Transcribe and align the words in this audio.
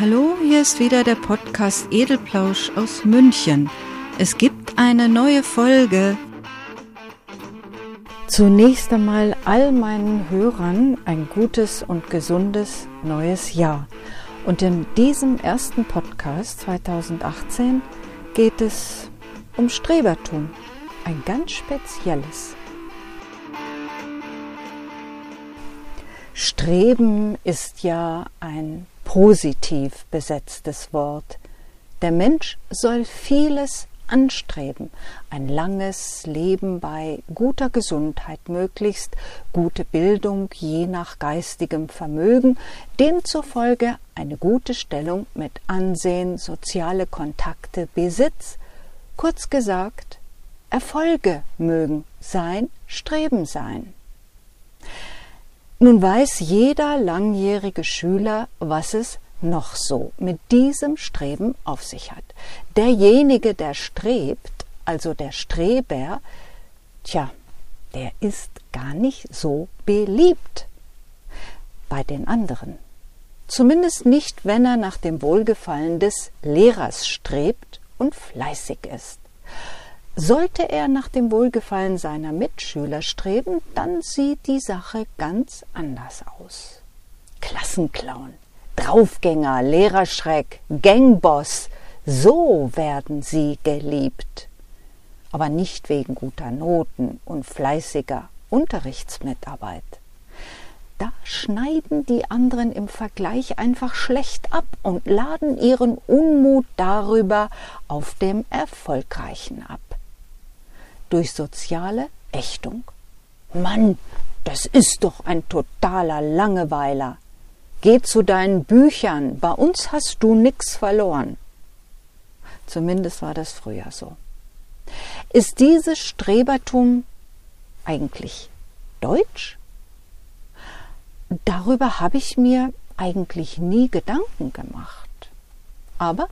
Hallo, 0.00 0.34
hier 0.42 0.62
ist 0.62 0.80
wieder 0.80 1.04
der 1.04 1.14
Podcast 1.14 1.88
Edelplausch 1.90 2.72
aus 2.74 3.04
München. 3.04 3.68
Es 4.18 4.38
gibt 4.38 4.78
eine 4.78 5.10
neue 5.10 5.42
Folge. 5.42 6.16
Zunächst 8.26 8.94
einmal 8.94 9.36
all 9.44 9.72
meinen 9.72 10.30
Hörern 10.30 10.96
ein 11.04 11.28
gutes 11.28 11.82
und 11.82 12.08
gesundes 12.08 12.88
neues 13.02 13.52
Jahr. 13.52 13.88
Und 14.46 14.62
in 14.62 14.86
diesem 14.96 15.36
ersten 15.36 15.84
Podcast 15.84 16.60
2018 16.60 17.82
geht 18.32 18.62
es 18.62 19.10
um 19.58 19.68
Strebertum, 19.68 20.48
ein 21.04 21.22
ganz 21.26 21.52
spezielles. 21.52 22.56
Streben 26.32 27.36
ist 27.44 27.82
ja 27.82 28.24
ein 28.40 28.86
positiv 29.12 30.04
besetztes 30.12 30.92
Wort. 30.92 31.40
Der 32.00 32.12
Mensch 32.12 32.58
soll 32.70 33.04
vieles 33.04 33.88
anstreben, 34.06 34.92
ein 35.30 35.48
langes 35.48 36.26
Leben 36.26 36.78
bei 36.78 37.18
guter 37.34 37.70
Gesundheit 37.70 38.48
möglichst, 38.48 39.16
gute 39.52 39.84
Bildung 39.84 40.48
je 40.54 40.86
nach 40.86 41.18
geistigem 41.18 41.88
Vermögen, 41.88 42.56
demzufolge 43.00 43.96
eine 44.14 44.36
gute 44.36 44.74
Stellung 44.74 45.26
mit 45.34 45.60
Ansehen, 45.66 46.38
soziale 46.38 47.06
Kontakte, 47.06 47.88
Besitz, 47.92 48.58
kurz 49.16 49.50
gesagt, 49.50 50.20
Erfolge 50.70 51.42
mögen 51.58 52.04
sein, 52.20 52.70
Streben 52.86 53.44
sein. 53.44 53.92
Nun 55.82 56.02
weiß 56.02 56.40
jeder 56.40 56.98
langjährige 56.98 57.84
Schüler, 57.84 58.48
was 58.58 58.92
es 58.92 59.18
noch 59.40 59.76
so 59.76 60.12
mit 60.18 60.38
diesem 60.50 60.98
Streben 60.98 61.54
auf 61.64 61.82
sich 61.82 62.12
hat. 62.12 62.24
Derjenige, 62.76 63.54
der 63.54 63.72
strebt, 63.72 64.66
also 64.84 65.14
der 65.14 65.32
Streber, 65.32 66.20
tja, 67.02 67.30
der 67.94 68.12
ist 68.20 68.50
gar 68.72 68.92
nicht 68.92 69.34
so 69.34 69.68
beliebt 69.86 70.66
bei 71.88 72.02
den 72.02 72.28
anderen. 72.28 72.78
Zumindest 73.48 74.04
nicht, 74.04 74.44
wenn 74.44 74.66
er 74.66 74.76
nach 74.76 74.98
dem 74.98 75.22
Wohlgefallen 75.22 75.98
des 75.98 76.30
Lehrers 76.42 77.08
strebt 77.08 77.80
und 77.96 78.14
fleißig 78.14 78.80
ist. 78.84 79.19
Sollte 80.22 80.68
er 80.68 80.86
nach 80.86 81.08
dem 81.08 81.32
Wohlgefallen 81.32 81.96
seiner 81.96 82.32
Mitschüler 82.32 83.00
streben, 83.00 83.62
dann 83.74 84.02
sieht 84.02 84.46
die 84.48 84.60
Sache 84.60 85.06
ganz 85.16 85.64
anders 85.72 86.22
aus. 86.38 86.82
Klassenclown, 87.40 88.34
Draufgänger, 88.76 89.62
Lehrerschreck, 89.62 90.60
Gangboss, 90.82 91.70
so 92.04 92.70
werden 92.74 93.22
sie 93.22 93.58
geliebt. 93.64 94.48
Aber 95.32 95.48
nicht 95.48 95.88
wegen 95.88 96.14
guter 96.14 96.50
Noten 96.50 97.18
und 97.24 97.46
fleißiger 97.46 98.28
Unterrichtsmitarbeit. 98.50 99.84
Da 100.98 101.12
schneiden 101.24 102.04
die 102.04 102.30
anderen 102.30 102.72
im 102.72 102.88
Vergleich 102.88 103.58
einfach 103.58 103.94
schlecht 103.94 104.52
ab 104.52 104.66
und 104.82 105.06
laden 105.06 105.56
ihren 105.56 105.96
Unmut 106.06 106.66
darüber 106.76 107.48
auf 107.88 108.16
dem 108.16 108.44
Erfolgreichen 108.50 109.64
ab 109.66 109.80
durch 111.10 111.32
soziale 111.32 112.08
Ächtung. 112.32 112.84
Mann, 113.52 113.98
das 114.44 114.64
ist 114.64 115.04
doch 115.04 115.26
ein 115.26 115.46
totaler 115.48 116.22
Langeweiler. 116.22 117.18
Geh 117.82 118.00
zu 118.00 118.22
deinen 118.22 118.64
Büchern, 118.64 119.38
bei 119.38 119.50
uns 119.50 119.92
hast 119.92 120.18
du 120.20 120.34
nix 120.34 120.76
verloren. 120.76 121.36
Zumindest 122.66 123.22
war 123.22 123.34
das 123.34 123.52
früher 123.52 123.90
so. 123.90 124.16
Ist 125.32 125.60
dieses 125.60 125.98
Strebertum 125.98 127.04
eigentlich 127.84 128.48
deutsch? 129.00 129.58
Darüber 131.44 132.00
habe 132.00 132.18
ich 132.18 132.36
mir 132.36 132.72
eigentlich 132.96 133.58
nie 133.58 133.88
Gedanken 133.88 134.52
gemacht. 134.52 135.30
Aber 135.98 136.28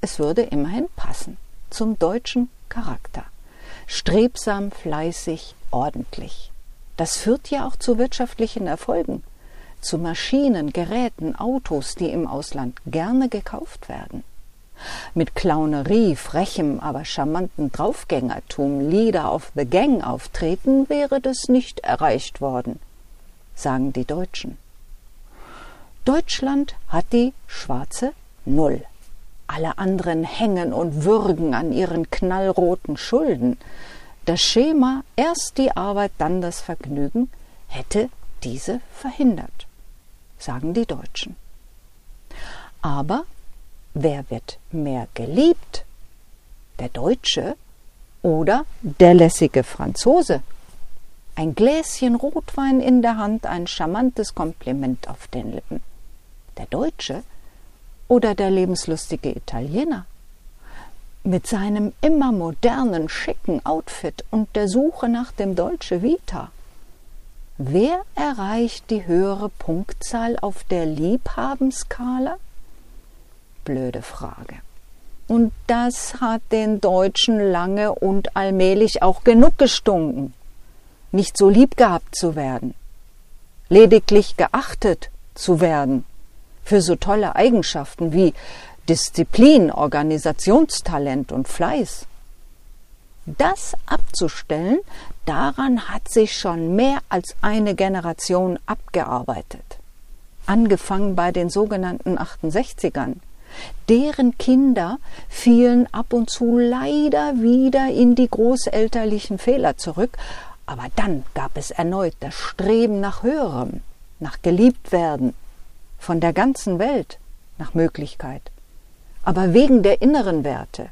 es 0.00 0.18
würde 0.18 0.42
immerhin 0.42 0.88
passen 0.96 1.36
zum 1.70 1.98
deutschen 1.98 2.48
Charakter 2.68 3.24
strebsam, 3.86 4.70
fleißig, 4.70 5.54
ordentlich. 5.70 6.50
Das 6.96 7.16
führt 7.16 7.50
ja 7.50 7.66
auch 7.66 7.76
zu 7.76 7.98
wirtschaftlichen 7.98 8.66
Erfolgen, 8.66 9.22
zu 9.80 9.98
Maschinen, 9.98 10.72
Geräten, 10.72 11.36
Autos, 11.36 11.94
die 11.94 12.10
im 12.10 12.26
Ausland 12.26 12.80
gerne 12.86 13.28
gekauft 13.28 13.88
werden. 13.88 14.24
Mit 15.14 15.34
Clownerie, 15.34 16.16
frechem, 16.16 16.80
aber 16.80 17.04
charmanten 17.04 17.72
Draufgängertum 17.72 18.90
Lieder 18.90 19.30
auf 19.30 19.52
The 19.54 19.64
Gang 19.64 20.06
auftreten, 20.06 20.88
wäre 20.88 21.20
das 21.20 21.48
nicht 21.48 21.80
erreicht 21.80 22.40
worden, 22.40 22.78
sagen 23.54 23.92
die 23.92 24.04
Deutschen. 24.04 24.58
Deutschland 26.04 26.74
hat 26.88 27.06
die 27.12 27.32
schwarze 27.46 28.12
Null. 28.44 28.84
Alle 29.46 29.78
anderen 29.78 30.24
hängen 30.24 30.72
und 30.72 31.04
würgen 31.04 31.54
an 31.54 31.72
ihren 31.72 32.10
knallroten 32.10 32.96
Schulden. 32.96 33.58
Das 34.24 34.40
Schema 34.40 35.04
erst 35.14 35.56
die 35.56 35.76
Arbeit, 35.76 36.12
dann 36.18 36.40
das 36.40 36.60
Vergnügen 36.60 37.30
hätte 37.68 38.08
diese 38.42 38.80
verhindert, 38.92 39.66
sagen 40.38 40.74
die 40.74 40.86
Deutschen. 40.86 41.36
Aber 42.82 43.24
wer 43.94 44.28
wird 44.30 44.58
mehr 44.72 45.08
geliebt? 45.14 45.84
Der 46.78 46.88
Deutsche 46.88 47.56
oder 48.22 48.64
der 48.80 49.14
lässige 49.14 49.62
Franzose? 49.64 50.42
Ein 51.34 51.54
Gläschen 51.54 52.14
Rotwein 52.14 52.80
in 52.80 53.02
der 53.02 53.18
Hand, 53.18 53.46
ein 53.46 53.66
charmantes 53.66 54.34
Kompliment 54.34 55.08
auf 55.08 55.28
den 55.28 55.52
Lippen. 55.52 55.82
Der 56.56 56.66
Deutsche 56.66 57.24
oder 58.08 58.34
der 58.34 58.50
lebenslustige 58.50 59.30
Italiener 59.30 60.06
mit 61.26 61.46
seinem 61.46 61.92
immer 62.00 62.32
modernen, 62.32 63.08
schicken 63.08 63.64
Outfit 63.66 64.24
und 64.30 64.54
der 64.54 64.68
Suche 64.68 65.08
nach 65.08 65.32
dem 65.32 65.56
Dolce 65.56 66.02
Vita. 66.02 66.50
Wer 67.58 68.02
erreicht 68.14 68.90
die 68.90 69.06
höhere 69.06 69.48
Punktzahl 69.48 70.36
auf 70.40 70.62
der 70.64 70.86
Liebhabenskala? 70.86 72.36
Blöde 73.64 74.02
Frage. 74.02 74.56
Und 75.26 75.52
das 75.66 76.20
hat 76.20 76.42
den 76.52 76.80
Deutschen 76.80 77.40
lange 77.40 77.92
und 77.92 78.36
allmählich 78.36 79.02
auch 79.02 79.24
genug 79.24 79.58
gestunken, 79.58 80.32
nicht 81.10 81.36
so 81.36 81.48
lieb 81.48 81.76
gehabt 81.76 82.14
zu 82.14 82.36
werden, 82.36 82.74
lediglich 83.68 84.36
geachtet 84.36 85.10
zu 85.34 85.60
werden 85.60 86.04
für 86.66 86.82
so 86.82 86.96
tolle 86.96 87.36
Eigenschaften 87.36 88.12
wie 88.12 88.34
Disziplin, 88.88 89.70
Organisationstalent 89.70 91.32
und 91.32 91.48
Fleiß. 91.48 92.06
Das 93.24 93.74
abzustellen, 93.86 94.78
daran 95.24 95.88
hat 95.88 96.08
sich 96.08 96.36
schon 96.36 96.76
mehr 96.76 96.98
als 97.08 97.34
eine 97.40 97.74
Generation 97.74 98.58
abgearbeitet. 98.66 99.78
Angefangen 100.46 101.16
bei 101.16 101.32
den 101.32 101.50
sogenannten 101.50 102.18
68ern. 102.18 103.14
Deren 103.88 104.36
Kinder 104.38 104.98
fielen 105.28 105.88
ab 105.92 106.12
und 106.12 106.30
zu 106.30 106.58
leider 106.58 107.36
wieder 107.36 107.88
in 107.88 108.16
die 108.16 108.28
großelterlichen 108.28 109.38
Fehler 109.38 109.76
zurück, 109.76 110.16
aber 110.66 110.86
dann 110.96 111.24
gab 111.34 111.56
es 111.56 111.70
erneut 111.70 112.14
das 112.20 112.34
Streben 112.34 113.00
nach 113.00 113.22
Höherem, 113.22 113.82
nach 114.18 114.42
Geliebtwerden, 114.42 115.32
von 115.98 116.20
der 116.20 116.32
ganzen 116.32 116.78
Welt 116.78 117.18
nach 117.58 117.74
Möglichkeit. 117.74 118.50
Aber 119.22 119.54
wegen 119.54 119.82
der 119.82 120.02
inneren 120.02 120.44
Werte, 120.44 120.90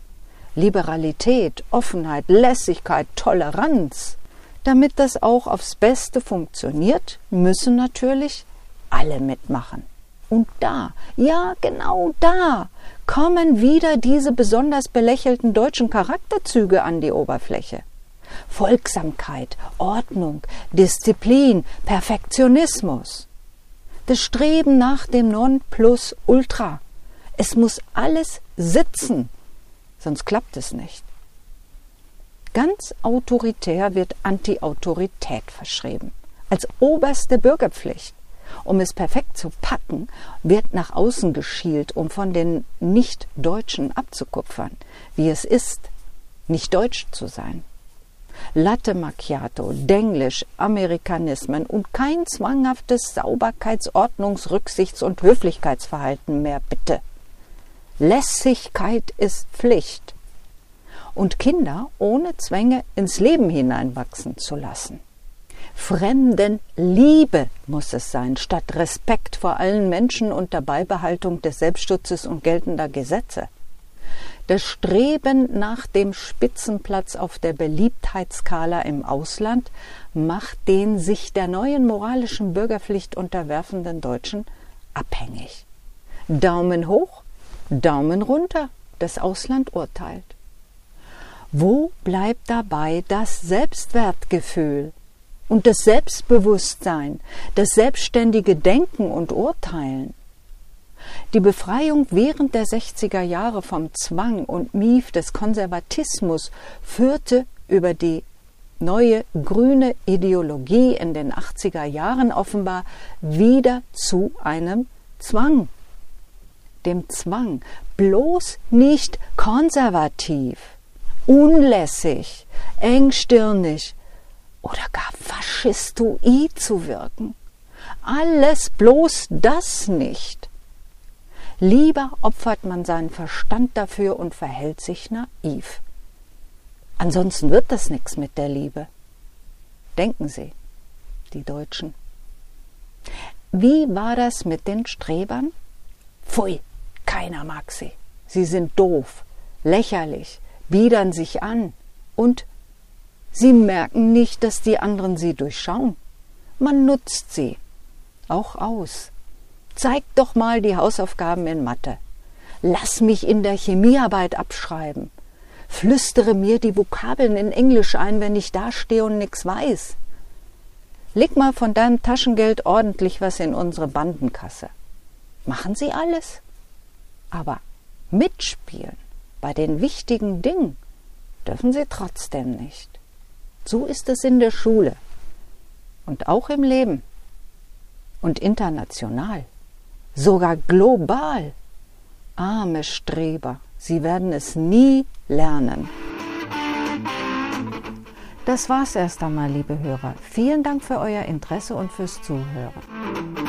Liberalität, 0.57 1.65
Offenheit, 1.71 2.25
Lässigkeit, 2.29 3.07
Toleranz, 3.17 4.17
damit 4.65 4.93
das 4.97 5.23
auch 5.23 5.47
aufs 5.47 5.75
Beste 5.75 6.21
funktioniert, 6.21 7.19
müssen 7.31 7.77
natürlich 7.77 8.45
alle 8.91 9.21
mitmachen. 9.21 9.85
Und 10.31 10.49
da, 10.59 10.93
ja 11.17 11.55
genau 11.61 12.15
da, 12.19 12.69
kommen 13.07 13.61
wieder 13.61 13.97
diese 13.97 14.33
besonders 14.33 14.89
belächelten 14.89 15.53
deutschen 15.53 15.91
Charakterzüge 15.91 16.83
an 16.83 17.01
die 17.01 17.13
Oberfläche. 17.13 17.83
Folgsamkeit, 18.49 19.57
Ordnung, 19.79 20.43
Disziplin, 20.73 21.65
Perfektionismus 21.85 23.29
das 24.07 24.21
Streben 24.21 24.79
nach 24.79 25.07
dem 25.07 25.29
Nonplusultra. 25.29 26.81
Es 27.37 27.57
muss 27.57 27.81
alles 27.95 28.41
sitzen, 28.57 29.29
sonst 29.99 30.25
klappt 30.25 30.57
es 30.57 30.73
nicht. 30.73 31.05
Ganz 32.53 32.95
autoritär 33.03 33.95
wird 33.95 34.15
Anti-Autorität 34.23 35.51
verschrieben, 35.51 36.13
als 36.51 36.69
oberste 36.79 37.39
Bürgerpflicht. 37.39 38.15
Um 38.63 38.79
es 38.79 38.93
perfekt 38.93 39.37
zu 39.37 39.51
packen, 39.61 40.07
wird 40.43 40.73
nach 40.75 40.93
außen 40.95 41.33
geschielt, 41.33 41.97
um 41.97 42.11
von 42.11 42.33
den 42.33 42.65
Nicht-Deutschen 42.79 43.91
abzukupfern, 43.97 44.77
wie 45.17 45.31
es 45.31 45.45
ist, 45.45 45.81
nicht 46.47 46.75
deutsch 46.75 47.07
zu 47.11 47.27
sein. 47.27 47.65
Latte 48.53 48.95
Macchiato, 48.95 49.73
Denglisch, 49.73 50.45
Amerikanismen 50.57 51.65
und 51.67 51.93
kein 51.93 52.27
zwanghaftes 52.27 53.17
Sauberkeits-, 53.17 53.95
Ordnungs-, 53.95 54.51
Rücksichts- 54.51 55.03
und 55.03 55.23
Höflichkeitsverhalten 55.23 56.43
mehr, 56.43 56.61
bitte. 56.69 57.01
Lässigkeit 57.99 59.15
ist 59.17 59.49
Pflicht. 59.53 60.15
Und 61.15 61.39
Kinder 61.39 61.91
ohne 61.99 62.37
Zwänge 62.37 62.85
ins 62.97 63.21
Leben 63.21 63.49
hineinwachsen 63.49 64.37
zu 64.37 64.57
lassen. 64.57 65.01
Fremden 65.75 66.61
Liebe 66.77 67.49
muss 67.67 67.93
es 67.93 68.11
sein, 68.11 68.37
statt 68.37 68.75
Respekt 68.75 69.37
vor 69.37 69.59
allen 69.59 69.89
Menschen 69.89 70.33
unter 70.33 70.61
Beibehaltung 70.61 71.43
des 71.43 71.59
Selbstschutzes 71.59 72.27
und 72.27 72.45
geltender 72.45 72.89
Gesetze. 72.89 73.49
Das 74.47 74.63
Streben 74.63 75.59
nach 75.59 75.87
dem 75.87 76.13
Spitzenplatz 76.13 77.17
auf 77.17 77.39
der 77.39 77.55
Beliebtheitsskala 77.55 78.83
im 78.83 79.03
Ausland 79.03 79.71
macht 80.13 80.59
den 80.69 80.99
sich 80.99 81.33
der 81.33 81.49
neuen 81.49 81.87
moralischen 81.87 82.53
Bürgerpflicht 82.53 83.17
unterwerfenden 83.17 84.03
Deutschen 84.03 84.45
abhängig. 84.93 85.65
Daumen 86.29 86.89
hoch, 86.89 87.23
Daumen 87.71 88.21
runter, 88.21 88.69
das 88.99 89.19
Ausland 89.19 89.75
urteilt. 89.75 90.25
Wo 91.51 91.93
bleibt 92.03 92.51
dabei 92.51 93.03
das 93.09 93.41
Selbstwertgefühl 93.41 94.93
und 95.49 95.67
das 95.67 95.79
Selbstbewusstsein, 95.79 97.21
das 97.55 97.71
selbstständige 97.71 98.57
Denken 98.57 99.11
und 99.11 99.33
Urteilen? 99.33 100.13
Die 101.33 101.41
Befreiung 101.41 102.07
während 102.11 102.55
der 102.55 102.65
60er 102.65 103.23
Jahre 103.23 103.63
vom 103.63 103.93
Zwang 103.95 104.45
und 104.45 104.75
Mief 104.75 105.11
des 105.11 105.33
Konservatismus 105.33 106.51
führte 106.83 107.47
über 107.69 107.95
die 107.95 108.23
neue 108.79 109.25
grüne 109.35 109.95
Ideologie 110.07 110.97
in 110.97 111.15
den 111.15 111.33
80er 111.33 111.85
Jahren 111.85 112.33
offenbar 112.33 112.85
wieder 113.21 113.83
zu 113.93 114.33
einem 114.43 114.87
Zwang. 115.19 115.69
Dem 116.85 117.09
Zwang, 117.09 117.63
bloß 117.97 118.59
nicht 118.71 119.19
konservativ, 119.37 120.59
unlässig, 121.27 122.47
engstirnig 122.79 123.95
oder 124.61 124.87
gar 124.93 125.11
faschistoid 125.19 126.59
zu 126.59 126.87
wirken. 126.87 127.35
Alles 128.03 128.71
bloß 128.71 129.29
das 129.31 129.89
nicht. 129.89 130.49
Lieber 131.61 132.11
opfert 132.21 132.65
man 132.65 132.85
seinen 132.85 133.11
Verstand 133.11 133.77
dafür 133.77 134.19
und 134.19 134.35
verhält 134.35 134.81
sich 134.81 135.11
naiv. 135.11 135.81
Ansonsten 136.99 137.51
wird 137.51 137.71
das 137.71 137.91
nichts 137.91 138.17
mit 138.17 138.37
der 138.39 138.49
Liebe. 138.49 138.89
Denken 139.97 140.29
Sie, 140.29 140.53
die 141.33 141.45
Deutschen. 141.45 141.95
Wie 143.53 143.87
war 143.95 144.17
das 144.17 144.45
mit 144.45 144.67
den 144.67 144.87
Strebern? 144.87 145.53
Pfui, 146.27 146.61
keiner 147.07 147.45
mag 147.45 147.71
sie. 147.71 147.93
Sie 148.27 148.45
sind 148.45 148.77
doof, 148.77 149.25
lächerlich, 149.63 150.41
biedern 150.69 151.13
sich 151.13 151.43
an 151.43 151.73
und 152.17 152.47
sie 153.31 153.53
merken 153.53 154.13
nicht, 154.13 154.43
dass 154.43 154.63
die 154.63 154.79
anderen 154.81 155.17
sie 155.17 155.35
durchschauen. 155.35 155.97
Man 156.59 156.87
nutzt 156.87 157.33
sie 157.33 157.59
auch 158.29 158.57
aus. 158.57 159.13
Zeig 159.75 160.05
doch 160.15 160.35
mal 160.35 160.63
die 160.63 160.77
Hausaufgaben 160.77 161.47
in 161.47 161.65
Mathe. 161.65 161.99
Lass 162.63 163.01
mich 163.01 163.27
in 163.27 163.43
der 163.43 163.57
Chemiearbeit 163.57 164.39
abschreiben. 164.39 165.11
Flüstere 165.69 166.35
mir 166.35 166.61
die 166.61 166.77
Vokabeln 166.77 167.37
in 167.37 167.53
Englisch 167.53 167.97
ein, 167.97 168.21
wenn 168.21 168.37
ich 168.37 168.53
dastehe 168.53 169.05
und 169.05 169.19
nix 169.19 169.45
weiß. 169.45 169.97
Leg 171.15 171.37
mal 171.37 171.53
von 171.53 171.75
deinem 171.75 172.03
Taschengeld 172.03 172.67
ordentlich 172.67 173.21
was 173.21 173.41
in 173.41 173.55
unsere 173.55 173.89
Bandenkasse. 173.89 174.69
Machen 175.47 175.75
Sie 175.75 175.93
alles. 175.93 176.41
Aber 177.31 177.61
mitspielen 178.11 178.97
bei 179.41 179.53
den 179.53 179.81
wichtigen 179.81 180.41
Dingen 180.41 180.77
dürfen 181.47 181.73
Sie 181.73 181.85
trotzdem 181.89 182.57
nicht. 182.57 182.89
So 183.65 183.87
ist 183.87 184.09
es 184.09 184.25
in 184.25 184.41
der 184.41 184.51
Schule 184.51 184.97
und 186.07 186.29
auch 186.29 186.51
im 186.51 186.63
Leben 186.63 187.03
und 188.23 188.39
international 188.39 189.45
sogar 190.15 190.57
global. 190.57 191.53
Arme 192.37 192.83
Streber, 192.83 193.61
sie 193.79 194.03
werden 194.03 194.33
es 194.33 194.57
nie 194.57 195.07
lernen. 195.29 195.89
Das 198.45 198.69
war's 198.69 198.95
erst 198.95 199.23
einmal, 199.23 199.51
liebe 199.51 199.79
Hörer. 199.79 200.15
Vielen 200.21 200.63
Dank 200.63 200.83
für 200.83 200.99
euer 200.99 201.23
Interesse 201.23 201.75
und 201.75 201.91
fürs 201.91 202.21
Zuhören. 202.23 203.44